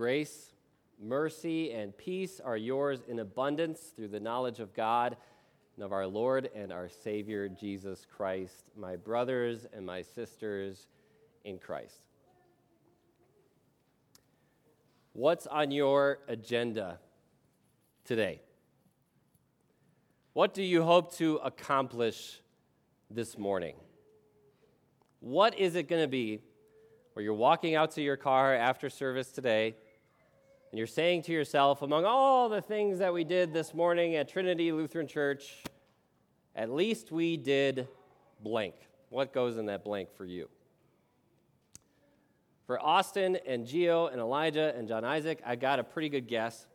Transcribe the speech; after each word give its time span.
Grace, 0.00 0.54
mercy, 0.98 1.72
and 1.72 1.94
peace 1.94 2.40
are 2.42 2.56
yours 2.56 3.00
in 3.06 3.18
abundance 3.18 3.92
through 3.94 4.08
the 4.08 4.18
knowledge 4.18 4.58
of 4.58 4.72
God 4.72 5.14
and 5.76 5.84
of 5.84 5.92
our 5.92 6.06
Lord 6.06 6.48
and 6.54 6.72
our 6.72 6.88
Savior, 6.88 7.50
Jesus 7.50 8.06
Christ, 8.10 8.70
my 8.74 8.96
brothers 8.96 9.66
and 9.74 9.84
my 9.84 10.00
sisters 10.00 10.86
in 11.44 11.58
Christ. 11.58 12.00
What's 15.12 15.46
on 15.46 15.70
your 15.70 16.20
agenda 16.28 16.98
today? 18.06 18.40
What 20.32 20.54
do 20.54 20.62
you 20.62 20.82
hope 20.82 21.14
to 21.16 21.40
accomplish 21.44 22.40
this 23.10 23.36
morning? 23.36 23.74
What 25.20 25.58
is 25.58 25.74
it 25.74 25.90
going 25.90 26.00
to 26.00 26.08
be 26.08 26.40
where 27.12 27.22
you're 27.22 27.34
walking 27.34 27.74
out 27.74 27.90
to 27.90 28.00
your 28.00 28.16
car 28.16 28.54
after 28.54 28.88
service 28.88 29.30
today 29.30 29.74
and 30.70 30.78
you're 30.78 30.86
saying 30.86 31.22
to 31.22 31.32
yourself, 31.32 31.82
among 31.82 32.04
all 32.04 32.48
the 32.48 32.62
things 32.62 32.98
that 33.00 33.12
we 33.12 33.24
did 33.24 33.52
this 33.52 33.74
morning 33.74 34.14
at 34.14 34.28
Trinity 34.28 34.70
Lutheran 34.70 35.08
Church, 35.08 35.64
at 36.54 36.70
least 36.70 37.10
we 37.10 37.36
did 37.36 37.88
blank. 38.40 38.74
What 39.08 39.32
goes 39.32 39.56
in 39.56 39.66
that 39.66 39.82
blank 39.82 40.10
for 40.16 40.24
you? 40.24 40.48
For 42.66 42.80
Austin 42.80 43.36
and 43.46 43.66
Geo 43.66 44.06
and 44.06 44.20
Elijah 44.20 44.72
and 44.76 44.86
John 44.86 45.04
Isaac, 45.04 45.42
I 45.44 45.56
got 45.56 45.80
a 45.80 45.84
pretty 45.84 46.08
good 46.08 46.28
guess. 46.28 46.66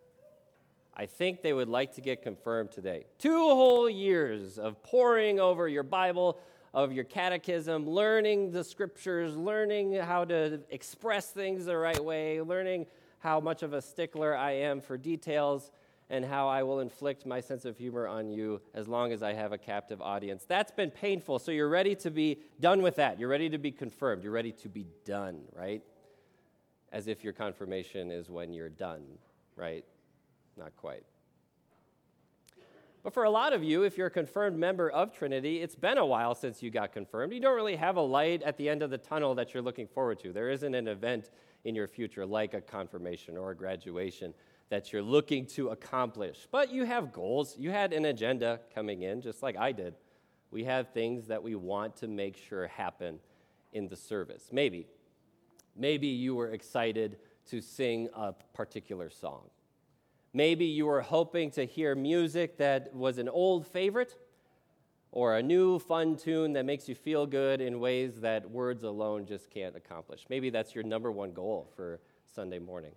I 0.94 1.06
think 1.06 1.42
they 1.42 1.54
would 1.54 1.70
like 1.70 1.96
to 1.96 2.02
get 2.02 2.22
confirmed 2.22 2.72
today. 2.72 3.06
Two 3.18 3.38
whole 3.38 3.90
years 3.90 4.60
of 4.60 4.84
poring 4.84 5.40
over 5.40 5.70
your 5.70 5.84
Bible, 5.84 6.38
of 6.74 6.92
your 6.92 7.06
catechism, 7.06 7.88
learning 7.88 8.52
the 8.52 8.66
scriptures, 8.66 9.38
learning 9.38 9.94
how 9.94 10.26
to 10.26 10.60
express 10.70 11.28
things 11.28 11.64
the 11.64 11.78
right 11.78 12.04
way, 12.04 12.42
learning 12.42 12.88
how 13.26 13.40
much 13.40 13.64
of 13.64 13.74
a 13.74 13.82
stickler 13.82 14.38
I 14.38 14.52
am 14.52 14.80
for 14.80 15.00
details, 15.00 15.72
and 16.12 16.24
how 16.24 16.48
I 16.48 16.62
will 16.62 16.80
inflict 16.80 17.26
my 17.26 17.40
sense 17.40 17.66
of 17.66 17.76
humor 17.76 18.08
on 18.08 18.30
you 18.30 18.62
as 18.76 18.88
long 18.88 19.12
as 19.12 19.24
I 19.24 19.34
have 19.34 19.52
a 19.52 19.58
captive 19.58 20.00
audience. 20.00 20.46
That's 20.48 20.72
been 20.72 20.92
painful. 20.92 21.40
So 21.40 21.52
you're 21.52 21.68
ready 21.68 21.96
to 21.96 22.12
be 22.12 22.38
done 22.60 22.84
with 22.84 22.98
that. 22.98 23.20
You're 23.20 23.28
ready 23.28 23.50
to 23.50 23.58
be 23.58 23.72
confirmed. 23.72 24.22
You're 24.22 24.32
ready 24.32 24.52
to 24.52 24.70
be 24.70 24.86
done, 25.06 25.40
right? 25.56 25.82
As 26.92 27.08
if 27.08 27.24
your 27.24 27.34
confirmation 27.34 28.12
is 28.12 28.30
when 28.30 28.54
you're 28.54 28.70
done, 28.70 29.02
right? 29.56 29.84
Not 30.56 30.76
quite. 30.78 31.04
But 33.02 33.12
for 33.12 33.24
a 33.24 33.30
lot 33.32 33.54
of 33.54 33.64
you, 33.64 33.82
if 33.82 33.98
you're 33.98 34.08
a 34.08 34.12
confirmed 34.12 34.60
member 34.60 34.92
of 34.92 35.12
Trinity, 35.12 35.64
it's 35.64 35.76
been 35.76 35.98
a 35.98 36.06
while 36.06 36.36
since 36.36 36.62
you 36.62 36.70
got 36.70 36.94
confirmed. 36.94 37.34
You 37.34 37.40
don't 37.40 37.56
really 37.56 37.76
have 37.76 37.96
a 37.96 38.02
light 38.02 38.44
at 38.44 38.58
the 38.58 38.70
end 38.70 38.84
of 38.84 38.92
the 38.92 39.00
tunnel 39.00 39.34
that 39.34 39.56
you're 39.56 39.64
looking 39.64 39.88
forward 39.88 40.20
to. 40.20 40.32
There 40.32 40.52
isn't 40.52 40.76
an 40.76 40.88
event 40.88 41.32
in 41.66 41.76
your 41.76 41.88
future 41.88 42.26
like 42.26 42.54
a 42.54 42.62
confirmation 42.62 43.38
or 43.38 43.52
a 43.52 43.56
graduation 43.56 44.34
that 44.70 44.94
you're 44.94 45.02
looking 45.02 45.46
to 45.46 45.70
accomplish. 45.70 46.48
But 46.52 46.72
you 46.72 46.86
have 46.86 47.12
goals. 47.12 47.56
You 47.58 47.72
had 47.72 47.92
an 47.92 48.06
agenda 48.06 48.62
coming 48.74 49.02
in, 49.02 49.22
just 49.22 49.44
like 49.44 49.58
I 49.58 49.72
did. 49.72 49.96
We 50.52 50.64
have 50.64 50.90
things 50.90 51.28
that 51.28 51.44
we 51.44 51.56
want 51.56 51.98
to 51.98 52.08
make 52.08 52.38
sure 52.38 52.68
happen 52.68 53.20
in 53.74 53.88
the 53.88 53.96
service. 53.96 54.50
Maybe. 54.52 54.88
Maybe 55.76 56.08
you 56.08 56.36
were 56.36 56.52
excited 56.52 57.18
to 57.50 57.62
sing 57.62 58.10
a 58.14 58.34
particular 58.54 59.10
song. 59.10 59.50
Maybe 60.34 60.66
you 60.66 60.86
were 60.86 61.02
hoping 61.02 61.52
to 61.52 61.66
hear 61.66 61.96
music 61.96 62.58
that 62.58 62.94
was 62.94 63.18
an 63.18 63.30
old 63.30 63.68
favorite 63.68 64.18
or 65.16 65.38
a 65.38 65.42
new 65.42 65.80
fun 65.80 66.18
tune 66.18 66.52
that 66.52 66.66
makes 66.66 66.90
you 66.90 66.94
feel 66.94 67.26
good 67.26 67.62
in 67.62 67.80
ways 67.80 68.20
that 68.20 68.52
words 68.52 68.84
alone 68.84 69.26
just 69.26 69.50
can't 69.50 69.74
accomplish. 69.74 70.26
Maybe 70.30 70.50
that's 70.50 70.76
your 70.76 70.84
number 70.84 71.10
one 71.10 71.32
goal 71.32 71.72
for 71.74 72.02
Sunday 72.36 72.60
morning. 72.60 72.92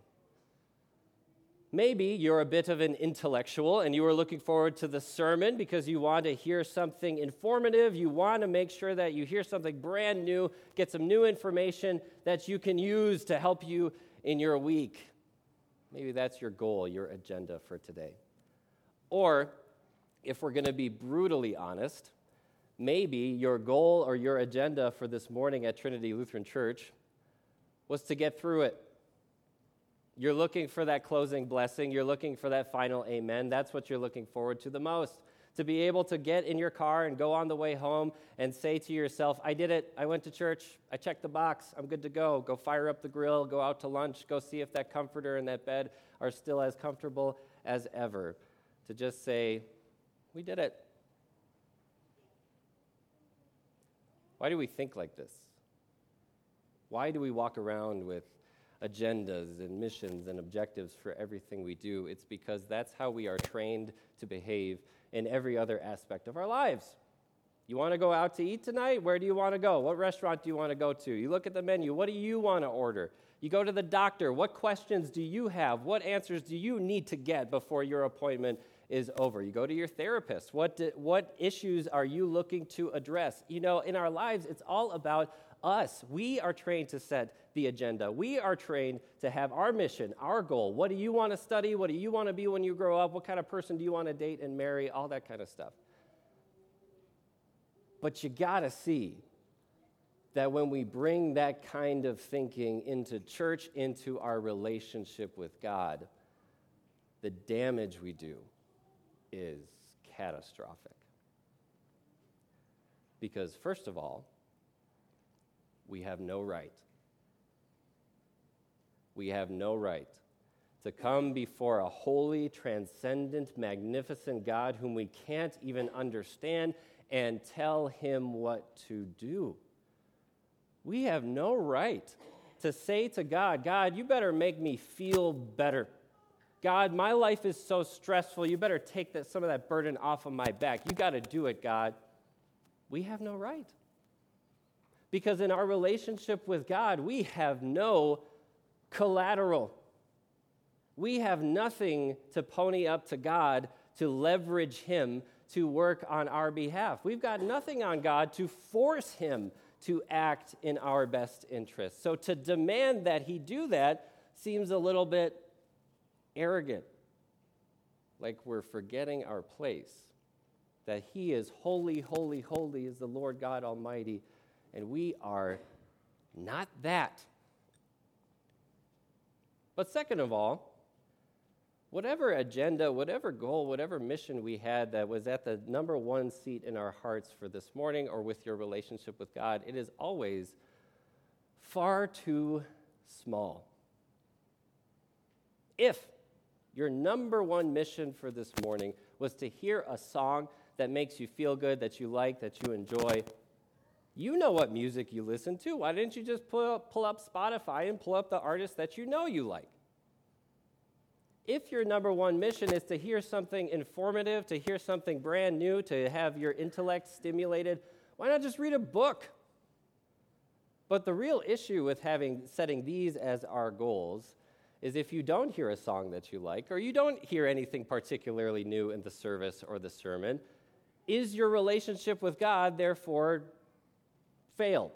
Maybe 1.70 2.06
you're 2.06 2.40
a 2.40 2.46
bit 2.46 2.68
of 2.68 2.80
an 2.80 2.96
intellectual 2.96 3.80
and 3.80 3.94
you 3.94 4.04
are 4.04 4.12
looking 4.12 4.40
forward 4.40 4.74
to 4.78 4.88
the 4.88 5.00
sermon 5.00 5.56
because 5.56 5.88
you 5.88 6.00
want 6.00 6.24
to 6.24 6.34
hear 6.34 6.64
something 6.64 7.18
informative. 7.18 7.94
You 7.94 8.08
want 8.08 8.42
to 8.42 8.48
make 8.48 8.70
sure 8.70 8.96
that 8.96 9.12
you 9.12 9.24
hear 9.24 9.44
something 9.44 9.78
brand 9.80 10.24
new, 10.24 10.50
get 10.74 10.90
some 10.90 11.06
new 11.06 11.24
information 11.24 12.00
that 12.24 12.48
you 12.48 12.58
can 12.58 12.78
use 12.78 13.24
to 13.26 13.38
help 13.38 13.64
you 13.64 13.92
in 14.24 14.40
your 14.40 14.58
week. 14.58 15.08
Maybe 15.92 16.10
that's 16.10 16.40
your 16.40 16.50
goal, 16.50 16.88
your 16.88 17.06
agenda 17.06 17.60
for 17.68 17.78
today. 17.78 18.14
Or, 19.08 19.52
if 20.28 20.42
we're 20.42 20.52
going 20.52 20.66
to 20.66 20.72
be 20.72 20.88
brutally 20.88 21.56
honest, 21.56 22.10
maybe 22.78 23.16
your 23.16 23.58
goal 23.58 24.04
or 24.06 24.14
your 24.14 24.38
agenda 24.38 24.90
for 24.90 25.08
this 25.08 25.30
morning 25.30 25.64
at 25.64 25.76
Trinity 25.76 26.12
Lutheran 26.12 26.44
Church 26.44 26.92
was 27.88 28.02
to 28.02 28.14
get 28.14 28.38
through 28.38 28.62
it. 28.62 28.76
You're 30.16 30.34
looking 30.34 30.68
for 30.68 30.84
that 30.84 31.02
closing 31.02 31.46
blessing, 31.46 31.90
you're 31.90 32.04
looking 32.04 32.36
for 32.36 32.50
that 32.50 32.70
final 32.70 33.04
amen. 33.06 33.48
That's 33.48 33.72
what 33.72 33.88
you're 33.88 33.98
looking 33.98 34.26
forward 34.26 34.60
to 34.60 34.70
the 34.70 34.80
most 34.80 35.18
to 35.56 35.64
be 35.64 35.80
able 35.80 36.04
to 36.04 36.18
get 36.18 36.44
in 36.44 36.56
your 36.56 36.70
car 36.70 37.06
and 37.06 37.18
go 37.18 37.32
on 37.32 37.48
the 37.48 37.56
way 37.56 37.74
home 37.74 38.12
and 38.38 38.54
say 38.54 38.78
to 38.78 38.92
yourself, 38.92 39.40
I 39.42 39.54
did 39.54 39.72
it. 39.72 39.92
I 39.98 40.06
went 40.06 40.22
to 40.22 40.30
church. 40.30 40.78
I 40.92 40.96
checked 40.96 41.20
the 41.20 41.28
box. 41.28 41.74
I'm 41.76 41.86
good 41.86 42.02
to 42.02 42.08
go. 42.08 42.42
Go 42.42 42.54
fire 42.54 42.88
up 42.88 43.02
the 43.02 43.08
grill. 43.08 43.44
Go 43.44 43.60
out 43.60 43.80
to 43.80 43.88
lunch. 43.88 44.28
Go 44.28 44.38
see 44.38 44.60
if 44.60 44.72
that 44.74 44.92
comforter 44.92 45.36
and 45.36 45.48
that 45.48 45.66
bed 45.66 45.90
are 46.20 46.30
still 46.30 46.60
as 46.60 46.76
comfortable 46.76 47.38
as 47.64 47.88
ever. 47.92 48.36
To 48.86 48.94
just 48.94 49.24
say, 49.24 49.62
We 50.38 50.44
did 50.44 50.60
it. 50.60 50.72
Why 54.38 54.48
do 54.48 54.56
we 54.56 54.68
think 54.68 54.94
like 54.94 55.16
this? 55.16 55.32
Why 56.90 57.10
do 57.10 57.18
we 57.18 57.32
walk 57.32 57.58
around 57.58 58.06
with 58.06 58.22
agendas 58.80 59.58
and 59.58 59.80
missions 59.80 60.28
and 60.28 60.38
objectives 60.38 60.94
for 60.94 61.14
everything 61.14 61.64
we 61.64 61.74
do? 61.74 62.06
It's 62.06 62.22
because 62.22 62.62
that's 62.68 62.92
how 62.96 63.10
we 63.10 63.26
are 63.26 63.36
trained 63.36 63.92
to 64.20 64.26
behave 64.26 64.78
in 65.10 65.26
every 65.26 65.58
other 65.58 65.80
aspect 65.82 66.28
of 66.28 66.36
our 66.36 66.46
lives. 66.46 66.86
You 67.66 67.76
want 67.76 67.92
to 67.94 67.98
go 67.98 68.12
out 68.12 68.36
to 68.36 68.44
eat 68.44 68.62
tonight? 68.62 69.02
Where 69.02 69.18
do 69.18 69.26
you 69.26 69.34
want 69.34 69.56
to 69.56 69.58
go? 69.58 69.80
What 69.80 69.98
restaurant 69.98 70.44
do 70.44 70.50
you 70.50 70.54
want 70.54 70.70
to 70.70 70.76
go 70.76 70.92
to? 70.92 71.12
You 71.12 71.30
look 71.30 71.48
at 71.48 71.52
the 71.52 71.62
menu. 71.62 71.92
What 71.94 72.06
do 72.06 72.12
you 72.12 72.38
want 72.38 72.62
to 72.62 72.68
order? 72.68 73.10
You 73.40 73.50
go 73.50 73.64
to 73.64 73.72
the 73.72 73.82
doctor. 73.82 74.32
What 74.32 74.54
questions 74.54 75.10
do 75.10 75.20
you 75.20 75.48
have? 75.48 75.82
What 75.82 76.04
answers 76.04 76.42
do 76.42 76.56
you 76.56 76.78
need 76.78 77.08
to 77.08 77.16
get 77.16 77.50
before 77.50 77.82
your 77.82 78.04
appointment 78.04 78.60
is 78.88 79.10
over? 79.18 79.42
You 79.42 79.52
go 79.52 79.66
to 79.66 79.74
your 79.74 79.86
therapist. 79.86 80.54
What, 80.54 80.76
do, 80.76 80.92
what 80.94 81.34
issues 81.38 81.86
are 81.86 82.04
you 82.04 82.26
looking 82.26 82.66
to 82.66 82.90
address? 82.90 83.42
You 83.48 83.60
know, 83.60 83.80
in 83.80 83.96
our 83.96 84.10
lives, 84.10 84.46
it's 84.46 84.62
all 84.66 84.92
about 84.92 85.34
us. 85.62 86.04
We 86.08 86.40
are 86.40 86.52
trained 86.52 86.88
to 86.90 87.00
set 87.00 87.34
the 87.54 87.66
agenda. 87.66 88.10
We 88.10 88.38
are 88.38 88.56
trained 88.56 89.00
to 89.20 89.30
have 89.30 89.52
our 89.52 89.72
mission, 89.72 90.14
our 90.20 90.42
goal. 90.42 90.74
What 90.74 90.88
do 90.88 90.96
you 90.96 91.12
want 91.12 91.32
to 91.32 91.36
study? 91.36 91.74
What 91.74 91.90
do 91.90 91.96
you 91.96 92.10
want 92.10 92.28
to 92.28 92.32
be 92.32 92.46
when 92.46 92.64
you 92.64 92.74
grow 92.74 92.98
up? 92.98 93.12
What 93.12 93.24
kind 93.24 93.38
of 93.38 93.48
person 93.48 93.76
do 93.76 93.84
you 93.84 93.92
want 93.92 94.08
to 94.08 94.14
date 94.14 94.40
and 94.42 94.56
marry? 94.56 94.90
All 94.90 95.08
that 95.08 95.26
kind 95.26 95.40
of 95.40 95.48
stuff. 95.48 95.72
But 98.00 98.22
you 98.22 98.30
got 98.30 98.60
to 98.60 98.70
see 98.70 99.24
that 100.34 100.52
when 100.52 100.70
we 100.70 100.84
bring 100.84 101.34
that 101.34 101.66
kind 101.72 102.06
of 102.06 102.20
thinking 102.20 102.82
into 102.86 103.18
church, 103.18 103.68
into 103.74 104.20
our 104.20 104.40
relationship 104.40 105.36
with 105.36 105.60
God, 105.60 106.06
the 107.22 107.30
damage 107.30 108.00
we 108.00 108.12
do 108.12 108.36
is 109.32 109.60
catastrophic. 110.16 110.92
Because, 113.20 113.54
first 113.54 113.88
of 113.88 113.98
all, 113.98 114.26
we 115.86 116.02
have 116.02 116.20
no 116.20 116.42
right. 116.42 116.72
We 119.14 119.28
have 119.28 119.50
no 119.50 119.74
right 119.74 120.06
to 120.84 120.92
come 120.92 121.32
before 121.32 121.80
a 121.80 121.88
holy, 121.88 122.48
transcendent, 122.48 123.58
magnificent 123.58 124.46
God 124.46 124.76
whom 124.80 124.94
we 124.94 125.06
can't 125.26 125.56
even 125.60 125.88
understand 125.90 126.74
and 127.10 127.40
tell 127.44 127.88
him 127.88 128.34
what 128.34 128.76
to 128.88 129.04
do. 129.18 129.56
We 130.84 131.04
have 131.04 131.24
no 131.24 131.54
right 131.54 132.08
to 132.62 132.72
say 132.72 133.08
to 133.08 133.24
God, 133.24 133.64
God, 133.64 133.96
you 133.96 134.04
better 134.04 134.32
make 134.32 134.60
me 134.60 134.76
feel 134.76 135.32
better. 135.32 135.88
God, 136.62 136.92
my 136.92 137.12
life 137.12 137.44
is 137.44 137.62
so 137.62 137.82
stressful. 137.84 138.46
You 138.46 138.56
better 138.56 138.78
take 138.78 139.12
that, 139.12 139.30
some 139.30 139.44
of 139.44 139.48
that 139.48 139.68
burden 139.68 139.96
off 139.96 140.26
of 140.26 140.32
my 140.32 140.50
back. 140.50 140.80
You 140.86 140.92
got 140.92 141.10
to 141.10 141.20
do 141.20 141.46
it, 141.46 141.62
God. 141.62 141.94
We 142.90 143.02
have 143.02 143.20
no 143.20 143.36
right. 143.36 143.68
Because 145.10 145.40
in 145.40 145.50
our 145.50 145.64
relationship 145.64 146.46
with 146.48 146.66
God, 146.66 147.00
we 147.00 147.22
have 147.22 147.62
no 147.62 148.20
collateral. 148.90 149.72
We 150.96 151.20
have 151.20 151.42
nothing 151.42 152.16
to 152.32 152.42
pony 152.42 152.86
up 152.86 153.08
to 153.10 153.16
God 153.16 153.68
to 153.98 154.08
leverage 154.08 154.78
Him 154.78 155.22
to 155.52 155.66
work 155.66 156.04
on 156.08 156.28
our 156.28 156.50
behalf. 156.50 157.00
We've 157.04 157.22
got 157.22 157.40
nothing 157.40 157.82
on 157.82 158.00
God 158.00 158.32
to 158.34 158.48
force 158.48 159.12
Him 159.12 159.52
to 159.82 160.02
act 160.10 160.56
in 160.62 160.76
our 160.78 161.06
best 161.06 161.46
interest. 161.50 162.02
So 162.02 162.16
to 162.16 162.34
demand 162.34 163.06
that 163.06 163.22
He 163.22 163.38
do 163.38 163.68
that 163.68 164.12
seems 164.34 164.70
a 164.70 164.78
little 164.78 165.06
bit 165.06 165.40
arrogant, 166.38 166.84
like 168.18 168.38
we're 168.46 168.62
forgetting 168.62 169.24
our 169.24 169.42
place. 169.42 169.92
That 170.86 171.02
He 171.12 171.34
is 171.34 171.50
holy, 171.54 172.00
holy, 172.00 172.40
holy 172.40 172.86
is 172.86 172.96
the 172.96 173.06
Lord 173.06 173.40
God 173.40 173.62
Almighty 173.62 174.22
and 174.74 174.88
we 174.90 175.14
are 175.20 175.58
not 176.36 176.68
that. 176.82 177.20
But 179.76 179.88
second 179.92 180.20
of 180.20 180.32
all, 180.32 180.74
whatever 181.90 182.32
agenda, 182.32 182.92
whatever 182.92 183.32
goal, 183.32 183.66
whatever 183.66 183.98
mission 183.98 184.42
we 184.42 184.58
had 184.58 184.92
that 184.92 185.08
was 185.08 185.26
at 185.26 185.44
the 185.44 185.60
number 185.66 185.96
one 185.96 186.30
seat 186.30 186.64
in 186.64 186.76
our 186.76 186.94
hearts 187.02 187.30
for 187.38 187.48
this 187.48 187.70
morning 187.74 188.08
or 188.08 188.22
with 188.22 188.44
your 188.44 188.56
relationship 188.56 189.18
with 189.18 189.34
God, 189.34 189.62
it 189.66 189.76
is 189.76 189.90
always 189.98 190.54
far 191.60 192.06
too 192.06 192.62
small. 193.06 193.66
If 195.76 195.98
your 196.78 196.88
number 196.88 197.42
one 197.42 197.72
mission 197.72 198.12
for 198.12 198.30
this 198.30 198.52
morning 198.62 198.92
was 199.18 199.34
to 199.34 199.48
hear 199.48 199.84
a 199.90 199.98
song 199.98 200.46
that 200.76 200.90
makes 200.90 201.18
you 201.18 201.26
feel 201.26 201.56
good, 201.56 201.80
that 201.80 201.98
you 201.98 202.06
like, 202.06 202.38
that 202.38 202.56
you 202.62 202.72
enjoy, 202.72 203.24
you 204.14 204.38
know 204.38 204.52
what 204.52 204.70
music 204.70 205.12
you 205.12 205.24
listen 205.24 205.58
to. 205.58 205.78
Why 205.78 205.90
didn't 205.90 206.14
you 206.14 206.22
just 206.22 206.48
pull 206.48 206.74
up, 206.74 206.92
pull 206.92 207.04
up 207.04 207.20
Spotify 207.20 207.88
and 207.88 208.00
pull 208.00 208.14
up 208.14 208.30
the 208.30 208.38
artists 208.38 208.76
that 208.76 208.96
you 208.96 209.06
know 209.06 209.26
you 209.26 209.44
like? 209.44 209.68
If 211.46 211.72
your 211.72 211.84
number 211.84 212.12
one 212.12 212.38
mission 212.38 212.72
is 212.72 212.84
to 212.84 212.96
hear 212.96 213.20
something 213.20 213.68
informative, 213.70 214.46
to 214.46 214.56
hear 214.56 214.78
something 214.78 215.18
brand 215.18 215.58
new, 215.58 215.82
to 215.82 216.08
have 216.10 216.38
your 216.38 216.52
intellect 216.52 217.08
stimulated, 217.08 217.80
why 218.18 218.28
not 218.28 218.40
just 218.40 218.60
read 218.60 218.72
a 218.72 218.78
book? 218.78 219.28
But 220.88 221.04
the 221.04 221.14
real 221.14 221.42
issue 221.44 221.82
with 221.84 222.02
having 222.02 222.42
setting 222.46 222.84
these 222.84 223.16
as 223.16 223.42
our 223.42 223.72
goals 223.72 224.36
is 224.80 224.96
if 224.96 225.12
you 225.12 225.22
don't 225.22 225.52
hear 225.52 225.70
a 225.70 225.76
song 225.76 226.10
that 226.12 226.32
you 226.32 226.38
like, 226.38 226.70
or 226.70 226.78
you 226.78 226.92
don't 226.92 227.24
hear 227.24 227.46
anything 227.46 227.84
particularly 227.84 228.64
new 228.64 228.90
in 228.90 229.02
the 229.02 229.10
service 229.10 229.64
or 229.66 229.78
the 229.78 229.90
sermon, 229.90 230.38
is 231.06 231.34
your 231.34 231.48
relationship 231.48 232.22
with 232.22 232.38
God 232.38 232.78
therefore 232.78 233.44
failed? 234.56 234.92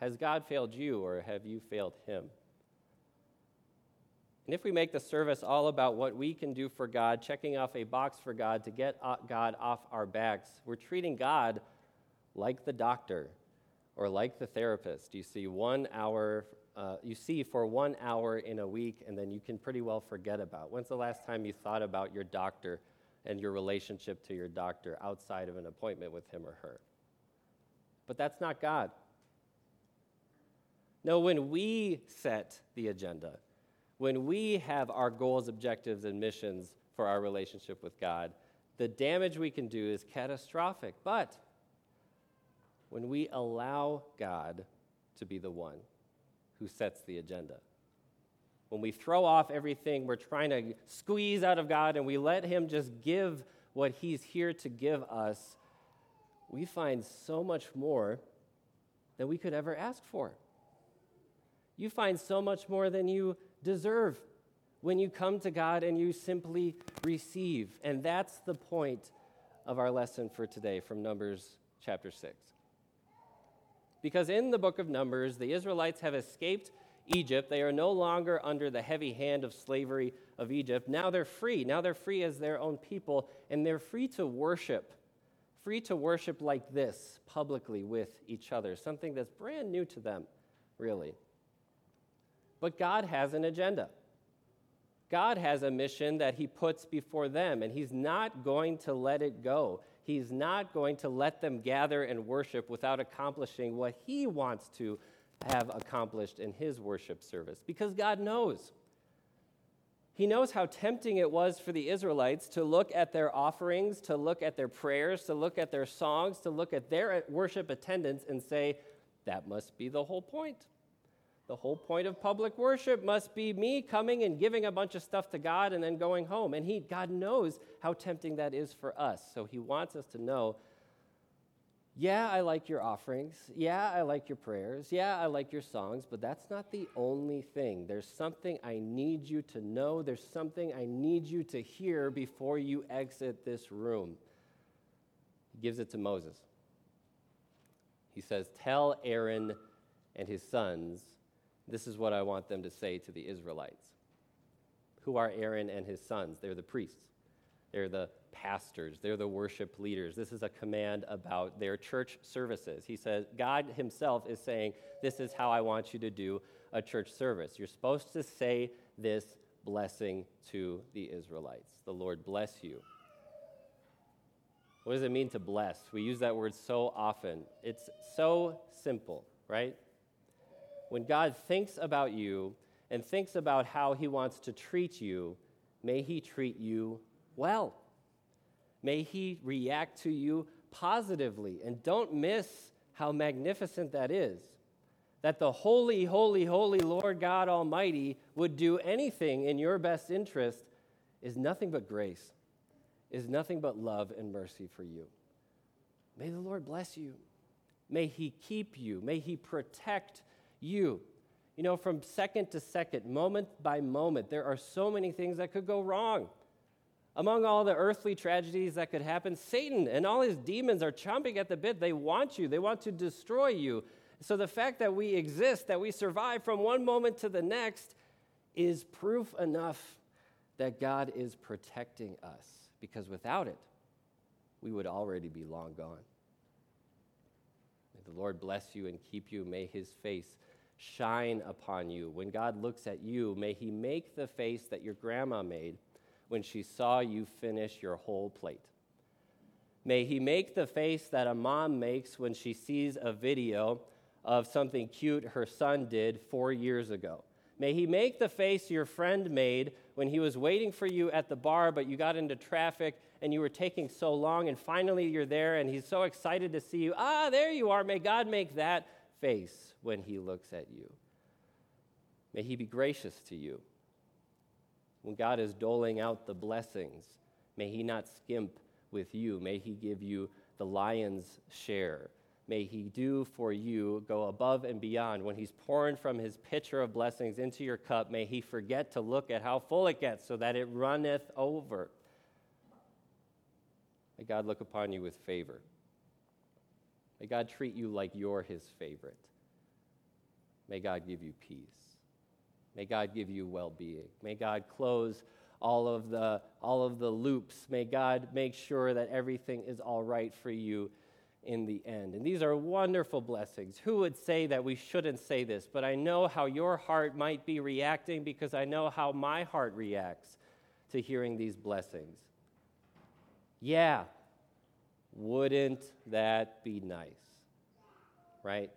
Has 0.00 0.16
God 0.16 0.44
failed 0.46 0.74
you, 0.74 1.04
or 1.04 1.22
have 1.26 1.44
you 1.44 1.60
failed 1.70 1.94
him? 2.06 2.24
And 4.46 4.54
if 4.54 4.62
we 4.62 4.70
make 4.70 4.92
the 4.92 5.00
service 5.00 5.42
all 5.42 5.66
about 5.68 5.96
what 5.96 6.14
we 6.14 6.32
can 6.32 6.52
do 6.52 6.68
for 6.68 6.86
God, 6.86 7.20
checking 7.20 7.56
off 7.56 7.74
a 7.74 7.82
box 7.82 8.18
for 8.22 8.32
God 8.32 8.62
to 8.64 8.70
get 8.70 8.96
God 9.28 9.56
off 9.58 9.80
our 9.90 10.06
backs, 10.06 10.48
we're 10.64 10.76
treating 10.76 11.16
God 11.16 11.60
like 12.36 12.64
the 12.64 12.72
doctor 12.72 13.30
or 13.96 14.08
like 14.08 14.38
the 14.38 14.46
therapist. 14.46 15.14
You 15.14 15.24
see 15.24 15.48
one 15.48 15.88
hour, 15.92 16.46
uh, 16.76 16.96
you 17.02 17.14
see 17.14 17.42
for 17.42 17.66
one 17.66 17.96
hour 18.02 18.38
in 18.38 18.58
a 18.58 18.66
week, 18.66 19.02
and 19.08 19.16
then 19.16 19.32
you 19.32 19.40
can 19.40 19.58
pretty 19.58 19.80
well 19.80 20.00
forget 20.00 20.40
about. 20.40 20.70
When's 20.70 20.88
the 20.88 20.96
last 20.96 21.24
time 21.24 21.44
you 21.46 21.52
thought 21.52 21.82
about 21.82 22.14
your 22.14 22.24
doctor 22.24 22.80
and 23.24 23.40
your 23.40 23.52
relationship 23.52 24.26
to 24.28 24.34
your 24.34 24.48
doctor 24.48 24.98
outside 25.02 25.48
of 25.48 25.56
an 25.56 25.66
appointment 25.66 26.12
with 26.12 26.30
him 26.30 26.42
or 26.44 26.54
her? 26.60 26.80
But 28.06 28.18
that's 28.18 28.40
not 28.40 28.60
God. 28.60 28.90
No, 31.02 31.20
when 31.20 31.48
we 31.48 32.00
set 32.06 32.60
the 32.74 32.88
agenda, 32.88 33.38
when 33.98 34.26
we 34.26 34.58
have 34.58 34.90
our 34.90 35.08
goals, 35.10 35.48
objectives, 35.48 36.04
and 36.04 36.20
missions 36.20 36.74
for 36.94 37.06
our 37.06 37.20
relationship 37.20 37.82
with 37.82 37.98
God, 37.98 38.32
the 38.76 38.88
damage 38.88 39.38
we 39.38 39.50
can 39.50 39.68
do 39.68 39.88
is 39.88 40.04
catastrophic. 40.12 40.94
But 41.04 41.36
when 42.90 43.08
we 43.08 43.28
allow 43.32 44.02
God 44.18 44.64
to 45.18 45.24
be 45.24 45.38
the 45.38 45.50
one 45.50 45.76
who 46.58 46.68
sets 46.68 47.02
the 47.02 47.18
agenda, 47.18 47.56
when 48.68 48.80
we 48.80 48.90
throw 48.90 49.24
off 49.24 49.50
everything 49.50 50.06
we're 50.06 50.16
trying 50.16 50.50
to 50.50 50.74
squeeze 50.86 51.42
out 51.42 51.58
of 51.58 51.68
God 51.68 51.96
and 51.96 52.04
we 52.04 52.18
let 52.18 52.44
Him 52.44 52.68
just 52.68 52.90
give 53.02 53.44
what 53.74 53.92
He's 53.92 54.22
here 54.22 54.52
to 54.52 54.68
give 54.68 55.02
us, 55.04 55.56
we 56.50 56.64
find 56.64 57.04
so 57.04 57.44
much 57.44 57.66
more 57.74 58.20
than 59.18 59.28
we 59.28 59.38
could 59.38 59.54
ever 59.54 59.76
ask 59.76 60.04
for. 60.06 60.32
You 61.76 61.90
find 61.90 62.18
so 62.18 62.40
much 62.40 62.68
more 62.68 62.90
than 62.90 63.06
you 63.08 63.36
deserve 63.62 64.18
when 64.80 64.98
you 64.98 65.10
come 65.10 65.40
to 65.40 65.50
God 65.50 65.82
and 65.82 65.98
you 65.98 66.12
simply 66.12 66.74
receive. 67.04 67.78
And 67.82 68.02
that's 68.02 68.38
the 68.46 68.54
point 68.54 69.10
of 69.66 69.78
our 69.78 69.90
lesson 69.90 70.28
for 70.28 70.46
today 70.46 70.80
from 70.80 71.02
Numbers 71.02 71.56
chapter 71.84 72.10
6. 72.10 72.55
Because 74.06 74.28
in 74.28 74.52
the 74.52 74.58
book 74.58 74.78
of 74.78 74.88
Numbers, 74.88 75.36
the 75.36 75.52
Israelites 75.52 76.00
have 76.00 76.14
escaped 76.14 76.70
Egypt. 77.08 77.50
They 77.50 77.60
are 77.62 77.72
no 77.72 77.90
longer 77.90 78.38
under 78.44 78.70
the 78.70 78.80
heavy 78.80 79.12
hand 79.12 79.42
of 79.42 79.52
slavery 79.52 80.14
of 80.38 80.52
Egypt. 80.52 80.88
Now 80.88 81.10
they're 81.10 81.24
free. 81.24 81.64
Now 81.64 81.80
they're 81.80 81.92
free 81.92 82.22
as 82.22 82.38
their 82.38 82.60
own 82.60 82.76
people, 82.76 83.28
and 83.50 83.66
they're 83.66 83.80
free 83.80 84.06
to 84.10 84.24
worship. 84.24 84.92
Free 85.64 85.80
to 85.80 85.96
worship 85.96 86.40
like 86.40 86.72
this 86.72 87.18
publicly 87.26 87.82
with 87.82 88.22
each 88.28 88.52
other, 88.52 88.76
something 88.76 89.12
that's 89.12 89.32
brand 89.32 89.72
new 89.72 89.84
to 89.86 89.98
them, 89.98 90.22
really. 90.78 91.16
But 92.60 92.78
God 92.78 93.06
has 93.06 93.34
an 93.34 93.44
agenda. 93.44 93.88
God 95.10 95.36
has 95.36 95.64
a 95.64 95.70
mission 95.72 96.18
that 96.18 96.36
He 96.36 96.46
puts 96.46 96.84
before 96.84 97.28
them, 97.28 97.60
and 97.60 97.72
He's 97.72 97.92
not 97.92 98.44
going 98.44 98.78
to 98.78 98.94
let 98.94 99.20
it 99.20 99.42
go. 99.42 99.80
He's 100.06 100.30
not 100.30 100.72
going 100.72 100.96
to 100.98 101.08
let 101.08 101.40
them 101.40 101.60
gather 101.60 102.04
and 102.04 102.26
worship 102.26 102.70
without 102.70 103.00
accomplishing 103.00 103.76
what 103.76 103.98
He 104.06 104.26
wants 104.28 104.68
to 104.78 104.98
have 105.50 105.68
accomplished 105.74 106.38
in 106.38 106.52
His 106.52 106.80
worship 106.80 107.22
service, 107.22 107.60
because 107.66 107.92
God 107.92 108.20
knows. 108.20 108.72
He 110.14 110.26
knows 110.26 110.52
how 110.52 110.66
tempting 110.66 111.18
it 111.18 111.30
was 111.30 111.58
for 111.58 111.72
the 111.72 111.90
Israelites 111.90 112.48
to 112.50 112.64
look 112.64 112.90
at 112.94 113.12
their 113.12 113.34
offerings, 113.34 114.00
to 114.02 114.16
look 114.16 114.42
at 114.42 114.56
their 114.56 114.68
prayers, 114.68 115.24
to 115.24 115.34
look 115.34 115.58
at 115.58 115.70
their 115.70 115.84
songs, 115.84 116.38
to 116.40 116.50
look 116.50 116.72
at 116.72 116.88
their 116.88 117.24
worship 117.28 117.68
attendance 117.68 118.24
and 118.26 118.40
say, 118.40 118.78
that 119.26 119.46
must 119.46 119.76
be 119.76 119.88
the 119.88 120.04
whole 120.04 120.22
point. 120.22 120.68
The 121.48 121.56
whole 121.56 121.76
point 121.76 122.08
of 122.08 122.20
public 122.20 122.58
worship 122.58 123.04
must 123.04 123.34
be 123.34 123.52
me 123.52 123.80
coming 123.80 124.24
and 124.24 124.38
giving 124.38 124.64
a 124.64 124.72
bunch 124.72 124.96
of 124.96 125.02
stuff 125.02 125.30
to 125.30 125.38
God 125.38 125.72
and 125.72 125.82
then 125.82 125.96
going 125.96 126.26
home. 126.26 126.54
And 126.54 126.66
he, 126.66 126.80
God 126.80 127.08
knows 127.08 127.60
how 127.80 127.92
tempting 127.92 128.36
that 128.36 128.52
is 128.52 128.72
for 128.72 129.00
us. 129.00 129.22
So 129.32 129.44
he 129.44 129.58
wants 129.58 129.94
us 129.94 130.06
to 130.06 130.22
know 130.22 130.56
yeah, 131.98 132.28
I 132.28 132.40
like 132.40 132.68
your 132.68 132.82
offerings. 132.82 133.34
Yeah, 133.56 133.90
I 133.90 134.02
like 134.02 134.28
your 134.28 134.36
prayers. 134.36 134.88
Yeah, 134.90 135.16
I 135.16 135.26
like 135.26 135.50
your 135.50 135.62
songs, 135.62 136.04
but 136.08 136.20
that's 136.20 136.50
not 136.50 136.70
the 136.70 136.86
only 136.94 137.40
thing. 137.40 137.86
There's 137.86 138.06
something 138.06 138.58
I 138.62 138.78
need 138.82 139.26
you 139.26 139.40
to 139.54 139.62
know. 139.62 140.02
There's 140.02 140.26
something 140.30 140.74
I 140.74 140.84
need 140.84 141.24
you 141.24 141.42
to 141.44 141.62
hear 141.62 142.10
before 142.10 142.58
you 142.58 142.84
exit 142.90 143.46
this 143.46 143.72
room. 143.72 144.16
He 145.54 145.58
gives 145.58 145.78
it 145.78 145.88
to 145.92 145.98
Moses. 145.98 146.36
He 148.14 148.20
says, 148.20 148.50
Tell 148.62 149.00
Aaron 149.02 149.54
and 150.16 150.28
his 150.28 150.42
sons 150.42 151.15
this 151.68 151.86
is 151.86 151.98
what 151.98 152.12
I 152.12 152.22
want 152.22 152.48
them 152.48 152.62
to 152.62 152.70
say 152.70 152.98
to 152.98 153.12
the 153.12 153.26
Israelites. 153.26 153.84
Who 155.02 155.16
are 155.16 155.32
Aaron 155.36 155.70
and 155.70 155.86
his 155.86 156.00
sons? 156.00 156.38
They're 156.40 156.54
the 156.54 156.62
priests, 156.62 157.08
they're 157.72 157.88
the 157.88 158.08
pastors, 158.32 158.98
they're 159.00 159.16
the 159.16 159.28
worship 159.28 159.76
leaders. 159.78 160.14
This 160.14 160.32
is 160.32 160.42
a 160.42 160.48
command 160.48 161.04
about 161.08 161.58
their 161.58 161.76
church 161.76 162.18
services. 162.22 162.84
He 162.86 162.96
says, 162.96 163.26
God 163.36 163.66
Himself 163.76 164.28
is 164.28 164.40
saying, 164.40 164.74
This 165.02 165.20
is 165.20 165.32
how 165.32 165.50
I 165.50 165.60
want 165.60 165.92
you 165.92 166.00
to 166.00 166.10
do 166.10 166.42
a 166.72 166.82
church 166.82 167.12
service. 167.12 167.58
You're 167.58 167.68
supposed 167.68 168.12
to 168.12 168.22
say 168.22 168.72
this 168.98 169.24
blessing 169.64 170.24
to 170.50 170.80
the 170.94 171.10
Israelites. 171.12 171.78
The 171.84 171.92
Lord 171.92 172.24
bless 172.24 172.62
you. 172.62 172.82
What 174.84 174.92
does 174.92 175.02
it 175.02 175.10
mean 175.10 175.28
to 175.30 175.40
bless? 175.40 175.80
We 175.92 176.02
use 176.02 176.20
that 176.20 176.36
word 176.36 176.54
so 176.54 176.92
often. 176.94 177.40
It's 177.64 177.90
so 178.14 178.60
simple, 178.84 179.24
right? 179.48 179.74
When 180.96 181.04
God 181.04 181.36
thinks 181.46 181.78
about 181.78 182.12
you 182.12 182.54
and 182.90 183.04
thinks 183.04 183.36
about 183.36 183.66
how 183.66 183.92
he 183.92 184.08
wants 184.08 184.38
to 184.38 184.50
treat 184.50 184.98
you, 184.98 185.36
may 185.82 186.00
he 186.00 186.22
treat 186.22 186.58
you 186.58 187.00
well. 187.36 187.74
May 188.82 189.02
he 189.02 189.38
react 189.44 190.00
to 190.04 190.10
you 190.10 190.46
positively. 190.70 191.60
And 191.62 191.82
don't 191.82 192.14
miss 192.14 192.48
how 192.94 193.12
magnificent 193.12 193.92
that 193.92 194.10
is. 194.10 194.40
That 195.20 195.38
the 195.38 195.52
holy, 195.52 196.06
holy, 196.06 196.46
holy 196.46 196.78
Lord 196.78 197.20
God 197.20 197.50
Almighty 197.50 198.16
would 198.34 198.56
do 198.56 198.78
anything 198.78 199.44
in 199.44 199.58
your 199.58 199.78
best 199.78 200.08
interest 200.08 200.64
is 201.20 201.36
nothing 201.36 201.70
but 201.70 201.86
grace, 201.86 202.32
is 203.10 203.28
nothing 203.28 203.60
but 203.60 203.76
love 203.76 204.14
and 204.18 204.32
mercy 204.32 204.66
for 204.74 204.82
you. 204.82 205.04
May 206.16 206.30
the 206.30 206.40
Lord 206.40 206.64
bless 206.64 206.96
you. 206.96 207.16
May 207.90 208.06
he 208.06 208.30
keep 208.30 208.78
you. 208.78 209.02
May 209.04 209.18
he 209.18 209.36
protect 209.36 210.22
you. 210.60 211.00
You 211.56 211.62
know, 211.62 211.76
from 211.76 212.02
second 212.02 212.50
to 212.50 212.60
second, 212.60 213.06
moment 213.06 213.48
by 213.62 213.80
moment, 213.80 214.28
there 214.28 214.44
are 214.44 214.56
so 214.56 214.90
many 214.90 215.10
things 215.10 215.38
that 215.38 215.52
could 215.52 215.66
go 215.66 215.80
wrong. 215.80 216.28
Among 217.16 217.46
all 217.46 217.64
the 217.64 217.74
earthly 217.74 218.14
tragedies 218.14 218.74
that 218.74 218.90
could 218.90 219.00
happen, 219.00 219.36
Satan 219.36 219.88
and 219.88 220.06
all 220.06 220.20
his 220.20 220.36
demons 220.36 220.82
are 220.82 220.92
chomping 220.92 221.38
at 221.38 221.48
the 221.48 221.56
bit. 221.56 221.80
They 221.80 221.94
want 221.94 222.38
you, 222.38 222.46
they 222.46 222.58
want 222.58 222.82
to 222.82 222.92
destroy 222.92 223.48
you. 223.48 223.84
So 224.20 224.36
the 224.36 224.48
fact 224.48 224.78
that 224.80 224.94
we 224.94 225.14
exist, 225.14 225.68
that 225.68 225.80
we 225.80 225.90
survive 225.90 226.44
from 226.44 226.60
one 226.60 226.84
moment 226.84 227.18
to 227.18 227.30
the 227.30 227.42
next, 227.42 227.94
is 228.54 228.84
proof 228.84 229.34
enough 229.38 229.96
that 230.58 230.78
God 230.78 231.12
is 231.14 231.36
protecting 231.36 232.16
us. 232.22 232.46
Because 232.80 233.08
without 233.08 233.46
it, 233.46 233.58
we 234.60 234.72
would 234.72 234.86
already 234.86 235.28
be 235.28 235.44
long 235.44 235.74
gone. 235.74 235.98
The 238.06 238.18
Lord 238.18 238.40
bless 238.40 238.74
you 238.74 238.86
and 238.86 238.98
keep 239.10 239.32
you. 239.32 239.44
May 239.44 239.66
his 239.66 239.88
face 240.02 240.36
shine 240.76 241.42
upon 241.46 241.90
you. 241.90 242.10
When 242.10 242.30
God 242.30 242.60
looks 242.60 242.86
at 242.86 243.02
you, 243.02 243.34
may 243.36 243.52
He 243.52 243.70
make 243.70 244.14
the 244.14 244.26
face 244.26 244.62
that 244.70 244.82
your 244.82 244.94
grandma 244.94 245.42
made 245.42 245.78
when 246.28 246.42
she 246.42 246.62
saw 246.62 247.00
you 247.00 247.26
finish 247.40 247.78
your 247.80 247.96
whole 247.96 248.30
plate. 248.30 248.60
May 249.84 250.04
He 250.04 250.20
make 250.20 250.54
the 250.54 250.66
face 250.66 251.08
that 251.08 251.26
a 251.26 251.34
mom 251.34 251.78
makes 251.78 252.18
when 252.18 252.34
she 252.34 252.52
sees 252.52 252.98
a 253.00 253.12
video 253.12 253.80
of 254.24 254.46
something 254.46 254.88
cute 254.88 255.24
her 255.24 255.46
son 255.46 255.86
did 255.86 256.20
four 256.30 256.52
years 256.52 256.90
ago. 256.90 257.22
May 257.58 257.72
He 257.72 257.86
make 257.86 258.18
the 258.18 258.28
face 258.28 258.70
your 258.70 258.84
friend 258.84 259.30
made 259.30 259.72
when 259.94 260.08
he 260.08 260.20
was 260.20 260.36
waiting 260.36 260.72
for 260.72 260.86
you 260.86 261.10
at 261.10 261.28
the 261.28 261.36
bar, 261.36 261.72
but 261.72 261.86
you 261.86 261.96
got 261.96 262.16
into 262.16 262.36
traffic 262.36 263.00
and 263.22 263.32
you 263.32 263.40
were 263.40 263.48
taking 263.48 263.88
so 263.88 264.12
long, 264.14 264.48
and 264.48 264.58
finally 264.58 265.06
you're 265.06 265.26
there, 265.26 265.56
and 265.56 265.70
He's 265.70 265.88
so 265.88 266.02
excited 266.02 266.52
to 266.52 266.60
see 266.60 266.78
you. 266.78 266.92
Ah, 266.96 267.30
there 267.30 267.50
you 267.50 267.70
are. 267.70 267.82
May 267.82 267.98
God 267.98 268.28
make 268.28 268.56
that 268.56 268.86
face 269.20 269.74
when 269.82 270.02
He 270.02 270.18
looks 270.18 270.52
at 270.52 270.66
you. 270.70 270.92
May 272.34 272.42
He 272.42 272.56
be 272.56 272.66
gracious 272.66 273.20
to 273.28 273.36
you. 273.36 273.60
When 275.00 275.14
God 275.14 275.40
is 275.40 275.54
doling 275.54 275.98
out 275.98 276.26
the 276.26 276.34
blessings, 276.34 277.04
may 277.56 277.70
He 277.70 277.82
not 277.82 278.06
skimp 278.06 278.58
with 278.90 279.14
you. 279.14 279.40
May 279.40 279.58
He 279.58 279.72
give 279.72 280.02
you 280.02 280.28
the 280.58 280.66
lion's 280.66 281.40
share. 281.48 282.10
May 282.48 282.64
He 282.64 282.84
do 282.84 283.24
for 283.36 283.52
you, 283.52 284.04
go 284.06 284.24
above 284.24 284.64
and 284.64 284.80
beyond. 284.80 285.24
When 285.24 285.36
He's 285.36 285.52
pouring 285.66 285.96
from 285.96 286.18
His 286.18 286.36
pitcher 286.38 286.80
of 286.80 286.92
blessings 286.92 287.38
into 287.38 287.64
your 287.64 287.76
cup, 287.76 288.10
may 288.10 288.24
He 288.24 288.40
forget 288.40 288.92
to 288.92 289.00
look 289.00 289.30
at 289.30 289.42
how 289.42 289.58
full 289.58 289.88
it 289.88 290.00
gets 290.00 290.26
so 290.26 290.36
that 290.36 290.54
it 290.54 290.66
runneth 290.66 291.28
over. 291.36 291.90
May 294.18 294.24
God 294.24 294.46
look 294.46 294.60
upon 294.60 294.92
you 294.92 295.02
with 295.02 295.16
favor. 295.26 295.60
May 297.20 297.26
God 297.26 297.48
treat 297.48 297.74
you 297.74 297.88
like 297.88 298.12
you're 298.14 298.42
His 298.42 298.62
favorite. 298.78 299.18
May 300.68 300.78
God 300.78 301.02
give 301.06 301.22
you 301.22 301.32
peace. 301.40 301.96
May 302.76 302.84
God 302.84 303.14
give 303.14 303.30
you 303.30 303.46
well 303.46 303.72
being. 303.76 304.08
May 304.22 304.34
God 304.34 304.64
close 304.68 305.24
all 305.60 305.88
of, 305.88 306.10
the, 306.10 306.42
all 306.62 306.84
of 306.84 306.98
the 306.98 307.08
loops. 307.10 307.66
May 307.70 307.84
God 307.84 308.28
make 308.34 308.54
sure 308.54 308.92
that 308.94 309.08
everything 309.10 309.62
is 309.66 309.80
all 309.80 310.02
right 310.02 310.34
for 310.34 310.50
you 310.50 310.90
in 311.46 311.66
the 311.66 311.82
end. 311.86 312.14
And 312.14 312.24
these 312.24 312.42
are 312.42 312.56
wonderful 312.56 313.20
blessings. 313.20 313.78
Who 313.84 313.98
would 313.98 314.16
say 314.16 314.46
that 314.46 314.62
we 314.62 314.74
shouldn't 314.74 315.18
say 315.18 315.44
this? 315.44 315.68
But 315.72 315.84
I 315.84 315.94
know 315.94 316.28
how 316.28 316.46
your 316.46 316.76
heart 316.76 317.16
might 317.16 317.46
be 317.46 317.60
reacting 317.60 318.24
because 318.24 318.54
I 318.54 318.64
know 318.64 318.90
how 318.90 319.12
my 319.12 319.44
heart 319.44 319.74
reacts 319.74 320.36
to 320.92 321.00
hearing 321.00 321.36
these 321.36 321.56
blessings. 321.56 322.18
Yeah, 323.60 324.04
wouldn't 325.14 325.82
that 326.06 326.62
be 326.62 326.80
nice? 326.80 327.08
Right? 328.42 328.70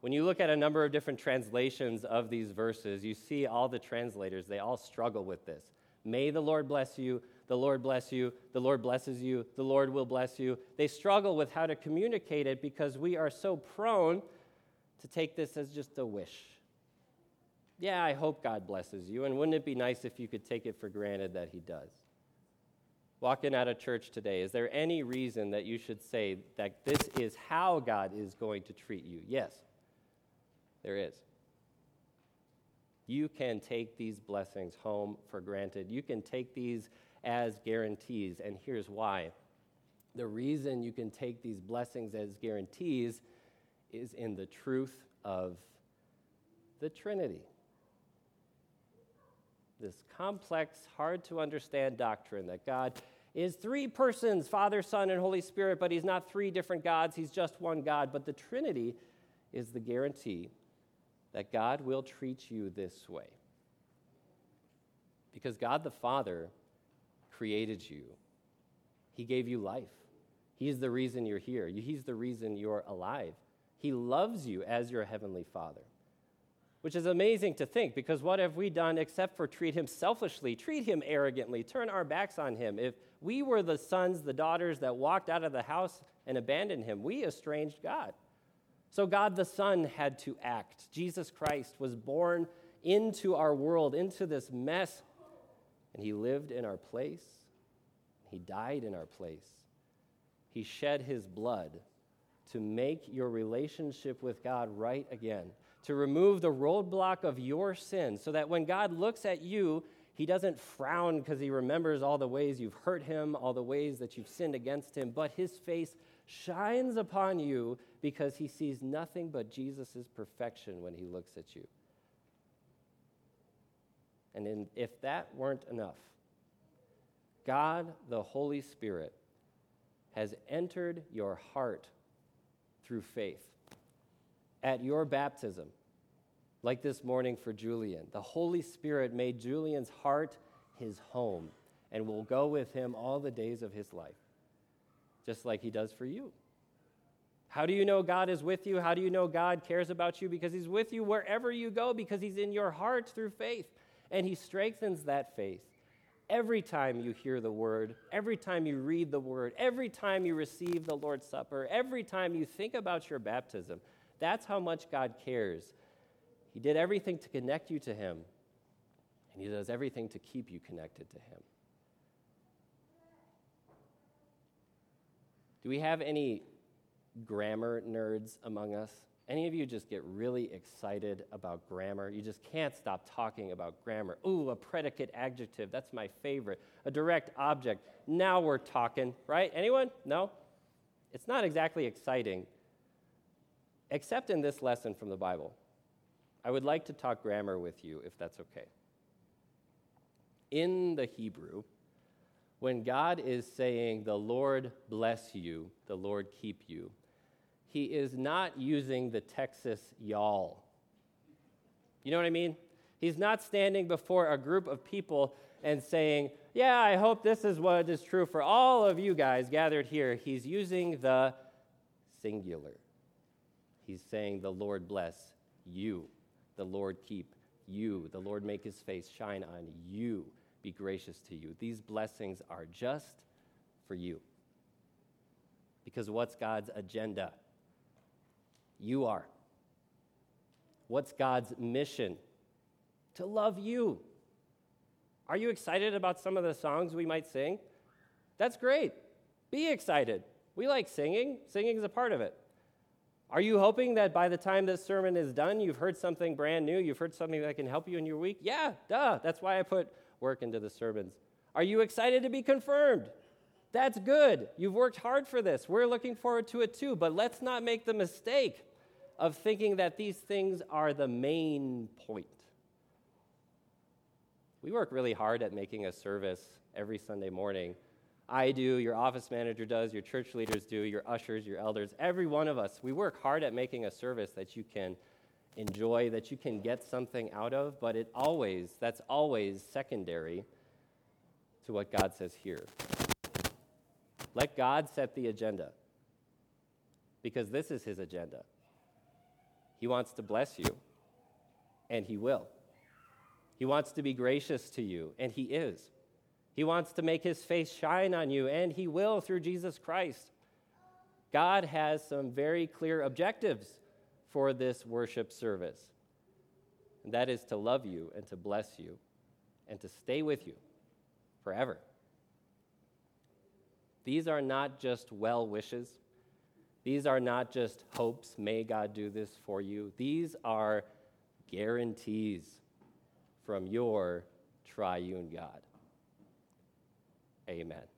When 0.00 0.12
you 0.12 0.24
look 0.24 0.40
at 0.40 0.50
a 0.50 0.56
number 0.56 0.84
of 0.84 0.92
different 0.92 1.18
translations 1.18 2.04
of 2.04 2.28
these 2.28 2.50
verses, 2.50 3.04
you 3.04 3.14
see 3.14 3.46
all 3.46 3.68
the 3.68 3.78
translators, 3.78 4.46
they 4.46 4.58
all 4.58 4.76
struggle 4.76 5.24
with 5.24 5.46
this. 5.46 5.64
May 6.04 6.30
the 6.30 6.42
Lord 6.42 6.68
bless 6.68 6.98
you, 6.98 7.22
the 7.46 7.56
Lord 7.56 7.82
bless 7.82 8.10
you, 8.10 8.32
the 8.52 8.60
Lord 8.60 8.82
blesses 8.82 9.22
you, 9.22 9.44
the 9.56 9.62
Lord 9.62 9.90
will 9.90 10.06
bless 10.06 10.38
you. 10.38 10.58
They 10.76 10.88
struggle 10.88 11.36
with 11.36 11.52
how 11.52 11.66
to 11.66 11.76
communicate 11.76 12.46
it 12.46 12.62
because 12.62 12.96
we 12.96 13.16
are 13.16 13.30
so 13.30 13.56
prone 13.56 14.22
to 15.00 15.08
take 15.08 15.36
this 15.36 15.56
as 15.56 15.68
just 15.70 15.98
a 15.98 16.06
wish. 16.06 16.44
Yeah, 17.78 18.02
I 18.02 18.14
hope 18.14 18.42
God 18.42 18.66
blesses 18.66 19.10
you, 19.10 19.24
and 19.24 19.36
wouldn't 19.36 19.54
it 19.54 19.64
be 19.64 19.74
nice 19.74 20.04
if 20.04 20.18
you 20.18 20.28
could 20.28 20.44
take 20.44 20.64
it 20.64 20.78
for 20.78 20.88
granted 20.88 21.34
that 21.34 21.50
He 21.52 21.60
does? 21.60 21.90
Walking 23.20 23.54
out 23.54 23.68
of 23.68 23.78
church 23.78 24.10
today, 24.10 24.42
is 24.42 24.52
there 24.52 24.72
any 24.72 25.02
reason 25.02 25.50
that 25.50 25.64
you 25.64 25.78
should 25.78 26.00
say 26.00 26.38
that 26.56 26.84
this 26.84 27.08
is 27.18 27.36
how 27.48 27.80
God 27.80 28.12
is 28.14 28.34
going 28.34 28.62
to 28.64 28.72
treat 28.72 29.04
you? 29.04 29.20
Yes. 29.26 29.52
There 30.82 30.98
is. 30.98 31.14
You 33.06 33.28
can 33.28 33.60
take 33.60 33.96
these 33.96 34.20
blessings 34.20 34.76
home 34.82 35.16
for 35.30 35.40
granted. 35.40 35.90
You 35.90 36.02
can 36.02 36.22
take 36.22 36.54
these 36.54 36.90
as 37.24 37.58
guarantees, 37.64 38.40
and 38.44 38.56
here's 38.64 38.88
why. 38.88 39.32
The 40.14 40.26
reason 40.26 40.82
you 40.82 40.92
can 40.92 41.10
take 41.10 41.42
these 41.42 41.60
blessings 41.60 42.14
as 42.14 42.34
guarantees 42.40 43.20
is 43.92 44.12
in 44.12 44.36
the 44.36 44.46
truth 44.46 45.04
of 45.24 45.56
the 46.80 46.88
Trinity. 46.88 47.42
This 49.80 50.04
complex, 50.16 50.86
hard 50.96 51.24
to 51.24 51.40
understand 51.40 51.96
doctrine 51.96 52.46
that 52.46 52.64
God 52.64 52.92
is 53.34 53.56
three 53.56 53.88
persons 53.88 54.46
Father, 54.46 54.82
Son, 54.82 55.10
and 55.10 55.20
Holy 55.20 55.40
Spirit, 55.40 55.80
but 55.80 55.90
He's 55.90 56.04
not 56.04 56.30
three 56.30 56.50
different 56.50 56.84
gods, 56.84 57.16
He's 57.16 57.30
just 57.30 57.60
one 57.60 57.82
God. 57.82 58.10
But 58.12 58.24
the 58.24 58.32
Trinity 58.32 58.94
is 59.52 59.70
the 59.70 59.80
guarantee 59.80 60.50
that 61.32 61.52
God 61.52 61.80
will 61.80 62.02
treat 62.02 62.50
you 62.50 62.70
this 62.70 63.08
way. 63.08 63.26
Because 65.32 65.56
God 65.56 65.82
the 65.82 65.90
Father 65.90 66.48
created 67.38 67.88
you, 67.88 68.02
He 69.12 69.24
gave 69.24 69.48
you 69.48 69.58
life. 69.58 69.84
He's 70.56 70.78
the 70.78 70.90
reason 70.90 71.26
you're 71.26 71.38
here, 71.38 71.68
He's 71.68 72.04
the 72.04 72.14
reason 72.14 72.56
you're 72.56 72.84
alive. 72.86 73.34
He 73.78 73.92
loves 73.92 74.46
you 74.46 74.62
as 74.62 74.90
your 74.90 75.04
Heavenly 75.04 75.44
Father. 75.52 75.82
Which 76.80 76.96
is 76.96 77.06
amazing 77.06 77.54
to 77.54 77.66
think 77.66 77.94
because 77.94 78.22
what 78.22 78.38
have 78.38 78.56
we 78.56 78.68
done 78.68 78.98
except 78.98 79.38
for 79.38 79.46
treat 79.46 79.74
him 79.74 79.86
selfishly, 79.86 80.54
treat 80.54 80.84
him 80.84 81.02
arrogantly, 81.06 81.62
turn 81.62 81.88
our 81.88 82.04
backs 82.04 82.38
on 82.38 82.56
him? 82.56 82.78
If 82.78 82.94
we 83.22 83.42
were 83.42 83.62
the 83.62 83.78
sons, 83.78 84.20
the 84.20 84.34
daughters 84.34 84.80
that 84.80 84.94
walked 84.94 85.30
out 85.30 85.44
of 85.44 85.52
the 85.52 85.62
house 85.62 86.02
and 86.26 86.36
abandoned 86.36 86.84
him, 86.84 87.02
we 87.02 87.24
estranged 87.24 87.82
God. 87.82 88.12
So 88.90 89.06
God 89.06 89.34
the 89.34 89.46
Son 89.46 89.84
had 89.96 90.18
to 90.20 90.36
act. 90.42 90.92
Jesus 90.92 91.30
Christ 91.30 91.74
was 91.78 91.96
born 91.96 92.46
into 92.82 93.34
our 93.34 93.54
world, 93.54 93.94
into 93.94 94.26
this 94.26 94.50
mess, 94.52 95.02
and 95.94 96.02
he 96.02 96.12
lived 96.12 96.50
in 96.50 96.64
our 96.64 96.76
place. 96.76 97.24
He 98.30 98.38
died 98.38 98.84
in 98.84 98.94
our 98.94 99.06
place. 99.06 99.46
He 100.50 100.64
shed 100.64 101.02
his 101.02 101.26
blood 101.26 101.72
to 102.52 102.60
make 102.60 103.04
your 103.06 103.30
relationship 103.30 104.22
with 104.22 104.42
God 104.42 104.68
right 104.76 105.06
again, 105.10 105.46
to 105.84 105.94
remove 105.94 106.40
the 106.40 106.52
roadblock 106.52 107.24
of 107.24 107.38
your 107.38 107.74
sin, 107.74 108.18
so 108.18 108.32
that 108.32 108.48
when 108.48 108.64
God 108.64 108.98
looks 108.98 109.24
at 109.24 109.42
you, 109.42 109.82
he 110.14 110.26
doesn't 110.26 110.60
frown 110.60 111.20
because 111.20 111.40
he 111.40 111.50
remembers 111.50 112.02
all 112.02 112.18
the 112.18 112.28
ways 112.28 112.60
you've 112.60 112.78
hurt 112.84 113.02
him, 113.02 113.34
all 113.34 113.52
the 113.52 113.62
ways 113.62 113.98
that 113.98 114.16
you've 114.16 114.28
sinned 114.28 114.54
against 114.54 114.96
him, 114.96 115.10
but 115.10 115.32
his 115.32 115.52
face 115.52 115.96
shines 116.26 116.96
upon 116.96 117.38
you 117.38 117.78
because 118.00 118.36
he 118.36 118.46
sees 118.46 118.80
nothing 118.80 119.28
but 119.28 119.50
Jesus' 119.50 120.08
perfection 120.14 120.80
when 120.80 120.94
he 120.94 121.06
looks 121.06 121.36
at 121.36 121.56
you. 121.56 121.66
And 124.34 124.46
in, 124.46 124.66
if 124.74 125.00
that 125.02 125.28
weren't 125.34 125.64
enough, 125.70 125.96
God, 127.46 127.92
the 128.08 128.22
Holy 128.22 128.60
Spirit, 128.60 129.12
has 130.12 130.34
entered 130.48 131.02
your 131.12 131.40
heart 131.52 131.88
through 132.84 133.02
faith. 133.02 133.44
At 134.62 134.82
your 134.82 135.04
baptism, 135.04 135.68
like 136.62 136.82
this 136.82 137.04
morning 137.04 137.36
for 137.36 137.52
Julian, 137.52 138.06
the 138.12 138.22
Holy 138.22 138.62
Spirit 138.62 139.12
made 139.12 139.40
Julian's 139.40 139.90
heart 140.02 140.38
his 140.78 141.00
home 141.10 141.50
and 141.92 142.06
will 142.06 142.22
go 142.22 142.46
with 142.46 142.72
him 142.72 142.94
all 142.94 143.20
the 143.20 143.30
days 143.30 143.62
of 143.62 143.72
his 143.72 143.92
life 143.92 144.14
just 145.24 145.44
like 145.44 145.62
He 145.62 145.70
does 145.70 145.92
for 145.92 146.04
you. 146.04 146.32
How 147.48 147.66
do 147.66 147.72
you 147.72 147.84
know 147.84 148.02
God 148.02 148.28
is 148.28 148.42
with 148.42 148.66
you? 148.66 148.80
How 148.80 148.94
do 148.94 149.00
you 149.00 149.10
know 149.10 149.28
God 149.28 149.62
cares 149.66 149.90
about 149.90 150.20
you? 150.20 150.28
Because 150.28 150.52
He's 150.52 150.68
with 150.68 150.92
you 150.92 151.04
wherever 151.04 151.50
you 151.50 151.70
go, 151.70 151.94
because 151.94 152.20
He's 152.20 152.36
in 152.36 152.52
your 152.52 152.70
heart 152.70 153.08
through 153.08 153.30
faith. 153.30 153.66
And 154.10 154.26
He 154.26 154.34
strengthens 154.34 155.04
that 155.04 155.34
faith 155.36 155.62
every 156.30 156.62
time 156.62 157.00
you 157.00 157.12
hear 157.12 157.40
the 157.40 157.50
word, 157.50 157.94
every 158.12 158.36
time 158.36 158.66
you 158.66 158.78
read 158.78 159.10
the 159.10 159.20
word, 159.20 159.52
every 159.58 159.88
time 159.88 160.24
you 160.24 160.34
receive 160.34 160.86
the 160.86 160.96
Lord's 160.96 161.26
Supper, 161.26 161.68
every 161.70 162.02
time 162.02 162.34
you 162.34 162.44
think 162.44 162.74
about 162.74 163.10
your 163.10 163.18
baptism. 163.18 163.80
That's 164.20 164.46
how 164.46 164.60
much 164.60 164.90
God 164.90 165.14
cares. 165.24 165.64
He 166.52 166.60
did 166.60 166.76
everything 166.76 167.18
to 167.18 167.28
connect 167.28 167.70
you 167.70 167.78
to 167.80 167.94
Him, 167.94 168.18
and 169.34 169.42
He 169.42 169.48
does 169.48 169.68
everything 169.68 170.08
to 170.10 170.18
keep 170.18 170.50
you 170.50 170.60
connected 170.60 171.10
to 171.10 171.16
Him. 171.16 171.42
Do 175.62 175.68
we 175.68 175.80
have 175.80 176.00
any 176.00 176.42
grammar 177.26 177.82
nerds 177.82 178.38
among 178.44 178.74
us? 178.74 178.92
Any 179.28 179.46
of 179.46 179.54
you 179.54 179.64
just 179.64 179.88
get 179.88 180.02
really 180.04 180.50
excited 180.52 181.24
about 181.32 181.66
grammar? 181.68 182.10
You 182.10 182.20
just 182.20 182.42
can't 182.42 182.74
stop 182.74 183.08
talking 183.14 183.52
about 183.52 183.82
grammar. 183.82 184.18
Ooh, 184.26 184.50
a 184.50 184.56
predicate 184.56 185.10
adjective, 185.14 185.70
that's 185.70 185.94
my 185.94 186.08
favorite. 186.22 186.60
A 186.84 186.90
direct 186.90 187.30
object, 187.38 187.86
now 188.06 188.40
we're 188.40 188.58
talking, 188.58 189.14
right? 189.26 189.50
Anyone? 189.54 189.90
No? 190.04 190.30
It's 191.14 191.26
not 191.26 191.42
exactly 191.42 191.86
exciting, 191.86 192.44
except 193.90 194.28
in 194.28 194.42
this 194.42 194.60
lesson 194.60 194.94
from 194.94 195.08
the 195.08 195.16
Bible. 195.16 195.54
I 196.44 196.50
would 196.50 196.64
like 196.64 196.84
to 196.86 196.92
talk 196.92 197.22
grammar 197.22 197.58
with 197.58 197.82
you, 197.82 198.02
if 198.04 198.18
that's 198.18 198.38
okay. 198.40 198.66
In 200.50 200.96
the 200.96 201.06
Hebrew, 201.06 201.62
when 202.58 202.82
God 202.82 203.22
is 203.24 203.50
saying, 203.50 204.04
The 204.04 204.18
Lord 204.18 204.72
bless 204.90 205.34
you, 205.34 205.70
the 205.86 205.96
Lord 205.96 206.28
keep 206.38 206.64
you, 206.66 206.90
he 207.74 207.86
is 207.86 208.16
not 208.16 208.56
using 208.56 209.10
the 209.10 209.20
Texas 209.20 209.80
y'all. 210.00 210.62
You 212.04 212.12
know 212.12 212.18
what 212.18 212.24
I 212.24 212.30
mean? 212.30 212.56
He's 213.00 213.18
not 213.18 213.42
standing 213.42 213.88
before 213.88 214.32
a 214.32 214.38
group 214.38 214.68
of 214.68 214.84
people 214.84 215.34
and 215.64 215.82
saying, 215.82 216.30
Yeah, 216.54 216.78
I 216.78 216.94
hope 216.94 217.24
this 217.24 217.44
is 217.44 217.58
what 217.58 217.88
is 217.90 218.00
true 218.00 218.26
for 218.26 218.42
all 218.42 218.86
of 218.86 219.00
you 219.00 219.12
guys 219.12 219.48
gathered 219.50 219.86
here. 219.86 220.14
He's 220.14 220.46
using 220.46 221.00
the 221.00 221.34
singular. 222.22 222.76
He's 223.88 224.02
saying, 224.08 224.40
The 224.40 224.52
Lord 224.52 224.86
bless 224.86 225.32
you, 225.66 226.04
the 226.54 226.64
Lord 226.64 226.98
keep 227.08 227.34
you, 227.66 228.08
the 228.12 228.20
Lord 228.20 228.44
make 228.44 228.62
his 228.62 228.76
face 228.76 229.08
shine 229.08 229.42
on 229.42 229.66
you, 229.90 230.26
be 230.62 230.70
gracious 230.70 231.18
to 231.28 231.34
you. 231.34 231.56
These 231.58 231.80
blessings 231.80 232.40
are 232.48 232.66
just 232.72 233.22
for 233.88 233.96
you. 233.96 234.20
Because 235.84 236.08
what's 236.08 236.36
God's 236.36 236.70
agenda? 236.76 237.32
You 238.78 239.06
are. 239.06 239.26
What's 240.88 241.12
God's 241.12 241.52
mission? 241.58 242.16
To 243.14 243.26
love 243.26 243.58
you. 243.58 244.00
Are 245.28 245.36
you 245.36 245.48
excited 245.48 245.94
about 245.94 246.20
some 246.20 246.36
of 246.36 246.44
the 246.44 246.54
songs 246.54 246.94
we 246.94 247.06
might 247.06 247.26
sing? 247.26 247.58
That's 248.36 248.56
great. 248.56 248.92
Be 249.50 249.70
excited. 249.70 250.24
We 250.56 250.68
like 250.68 250.88
singing, 250.88 251.38
singing 251.46 251.76
is 251.76 251.84
a 251.84 251.88
part 251.88 252.12
of 252.12 252.20
it. 252.20 252.34
Are 253.30 253.40
you 253.40 253.58
hoping 253.58 253.94
that 253.94 254.12
by 254.12 254.28
the 254.28 254.36
time 254.36 254.66
this 254.66 254.84
sermon 254.84 255.16
is 255.16 255.32
done, 255.32 255.60
you've 255.60 255.78
heard 255.78 255.96
something 255.96 256.36
brand 256.36 256.66
new? 256.66 256.78
You've 256.78 256.98
heard 256.98 257.14
something 257.14 257.40
that 257.40 257.56
can 257.56 257.66
help 257.66 257.88
you 257.88 257.98
in 257.98 258.06
your 258.06 258.18
week? 258.18 258.38
Yeah, 258.42 258.72
duh. 258.88 259.18
That's 259.22 259.40
why 259.40 259.58
I 259.58 259.62
put 259.62 259.88
work 260.20 260.42
into 260.42 260.60
the 260.60 260.70
sermons. 260.70 261.14
Are 261.54 261.62
you 261.62 261.80
excited 261.80 262.22
to 262.22 262.28
be 262.28 262.42
confirmed? 262.42 263.08
That's 263.74 263.98
good. 263.98 264.46
You've 264.56 264.72
worked 264.72 264.98
hard 264.98 265.26
for 265.26 265.42
this. 265.42 265.68
We're 265.68 265.86
looking 265.86 266.14
forward 266.14 266.46
to 266.48 266.60
it 266.60 266.78
too. 266.78 266.94
But 266.94 267.12
let's 267.12 267.42
not 267.42 267.64
make 267.64 267.84
the 267.84 267.92
mistake 267.92 268.64
of 269.18 269.36
thinking 269.36 269.76
that 269.76 269.96
these 269.96 270.16
things 270.16 270.62
are 270.70 270.94
the 270.94 271.08
main 271.08 271.88
point. 272.06 272.26
We 274.62 274.70
work 274.70 274.92
really 274.92 275.12
hard 275.12 275.42
at 275.42 275.52
making 275.52 275.86
a 275.86 275.92
service 275.92 276.40
every 276.76 276.98
Sunday 276.98 277.30
morning. 277.30 277.74
I 278.28 278.52
do, 278.52 278.76
your 278.76 278.94
office 278.94 279.30
manager 279.32 279.66
does, 279.66 279.92
your 279.92 280.02
church 280.02 280.36
leaders 280.36 280.62
do, 280.64 280.78
your 280.78 281.02
ushers, 281.06 281.44
your 281.44 281.58
elders, 281.58 281.94
every 281.98 282.26
one 282.26 282.46
of 282.46 282.58
us. 282.58 282.78
We 282.80 282.92
work 282.92 283.20
hard 283.20 283.42
at 283.42 283.52
making 283.52 283.86
a 283.86 283.90
service 283.90 284.30
that 284.36 284.56
you 284.56 284.62
can 284.72 284.94
enjoy, 285.56 286.10
that 286.10 286.30
you 286.30 286.36
can 286.36 286.60
get 286.60 286.82
something 286.84 287.32
out 287.32 287.52
of, 287.52 287.80
but 287.80 287.96
it 287.96 288.08
always, 288.14 288.70
that's 288.78 289.00
always 289.08 289.62
secondary 289.72 290.44
to 291.66 291.72
what 291.72 291.90
God 291.90 292.14
says 292.16 292.34
here. 292.34 292.64
Let 294.34 294.56
God 294.56 294.88
set 294.88 295.14
the 295.14 295.28
agenda 295.28 295.70
because 297.22 297.50
this 297.50 297.70
is 297.70 297.84
his 297.84 297.98
agenda. 297.98 298.42
He 299.78 299.86
wants 299.86 300.12
to 300.14 300.22
bless 300.22 300.58
you, 300.58 300.76
and 301.88 302.04
he 302.04 302.16
will. 302.16 302.48
He 303.56 303.64
wants 303.64 303.92
to 303.92 304.02
be 304.02 304.12
gracious 304.12 304.70
to 304.70 304.82
you, 304.82 305.12
and 305.18 305.32
He 305.32 305.42
is. 305.44 305.80
He 306.54 306.64
wants 306.64 306.92
to 306.94 307.02
make 307.02 307.22
His 307.22 307.44
face 307.44 307.72
shine 307.72 308.14
on 308.14 308.30
you, 308.30 308.48
and 308.48 308.72
He 308.72 308.88
will 308.88 309.20
through 309.20 309.40
Jesus 309.40 309.78
Christ. 309.78 310.32
God 311.32 311.64
has 311.64 312.06
some 312.06 312.30
very 312.30 312.66
clear 312.66 313.02
objectives 313.02 313.80
for 314.30 314.52
this 314.52 314.84
worship 314.84 315.32
service, 315.32 315.80
and 317.04 317.14
that 317.14 317.28
is 317.28 317.44
to 317.44 317.56
love 317.56 317.86
you 317.86 318.12
and 318.16 318.26
to 318.26 318.36
bless 318.36 318.78
you 318.78 318.98
and 319.68 319.80
to 319.80 319.88
stay 319.88 320.22
with 320.22 320.46
you 320.46 320.54
forever. 321.42 321.78
These 324.04 324.28
are 324.28 324.42
not 324.42 324.78
just 324.78 325.12
well 325.12 325.46
wishes. 325.46 325.88
These 326.84 327.06
are 327.06 327.20
not 327.20 327.50
just 327.50 327.82
hopes, 327.96 328.34
may 328.36 328.62
God 328.62 328.92
do 328.92 329.08
this 329.08 329.30
for 329.46 329.62
you. 329.62 329.90
These 329.96 330.36
are 330.44 330.84
guarantees 331.50 332.44
from 333.46 333.66
your 333.66 334.24
triune 334.66 335.30
God. 335.30 335.60
Amen. 337.48 337.93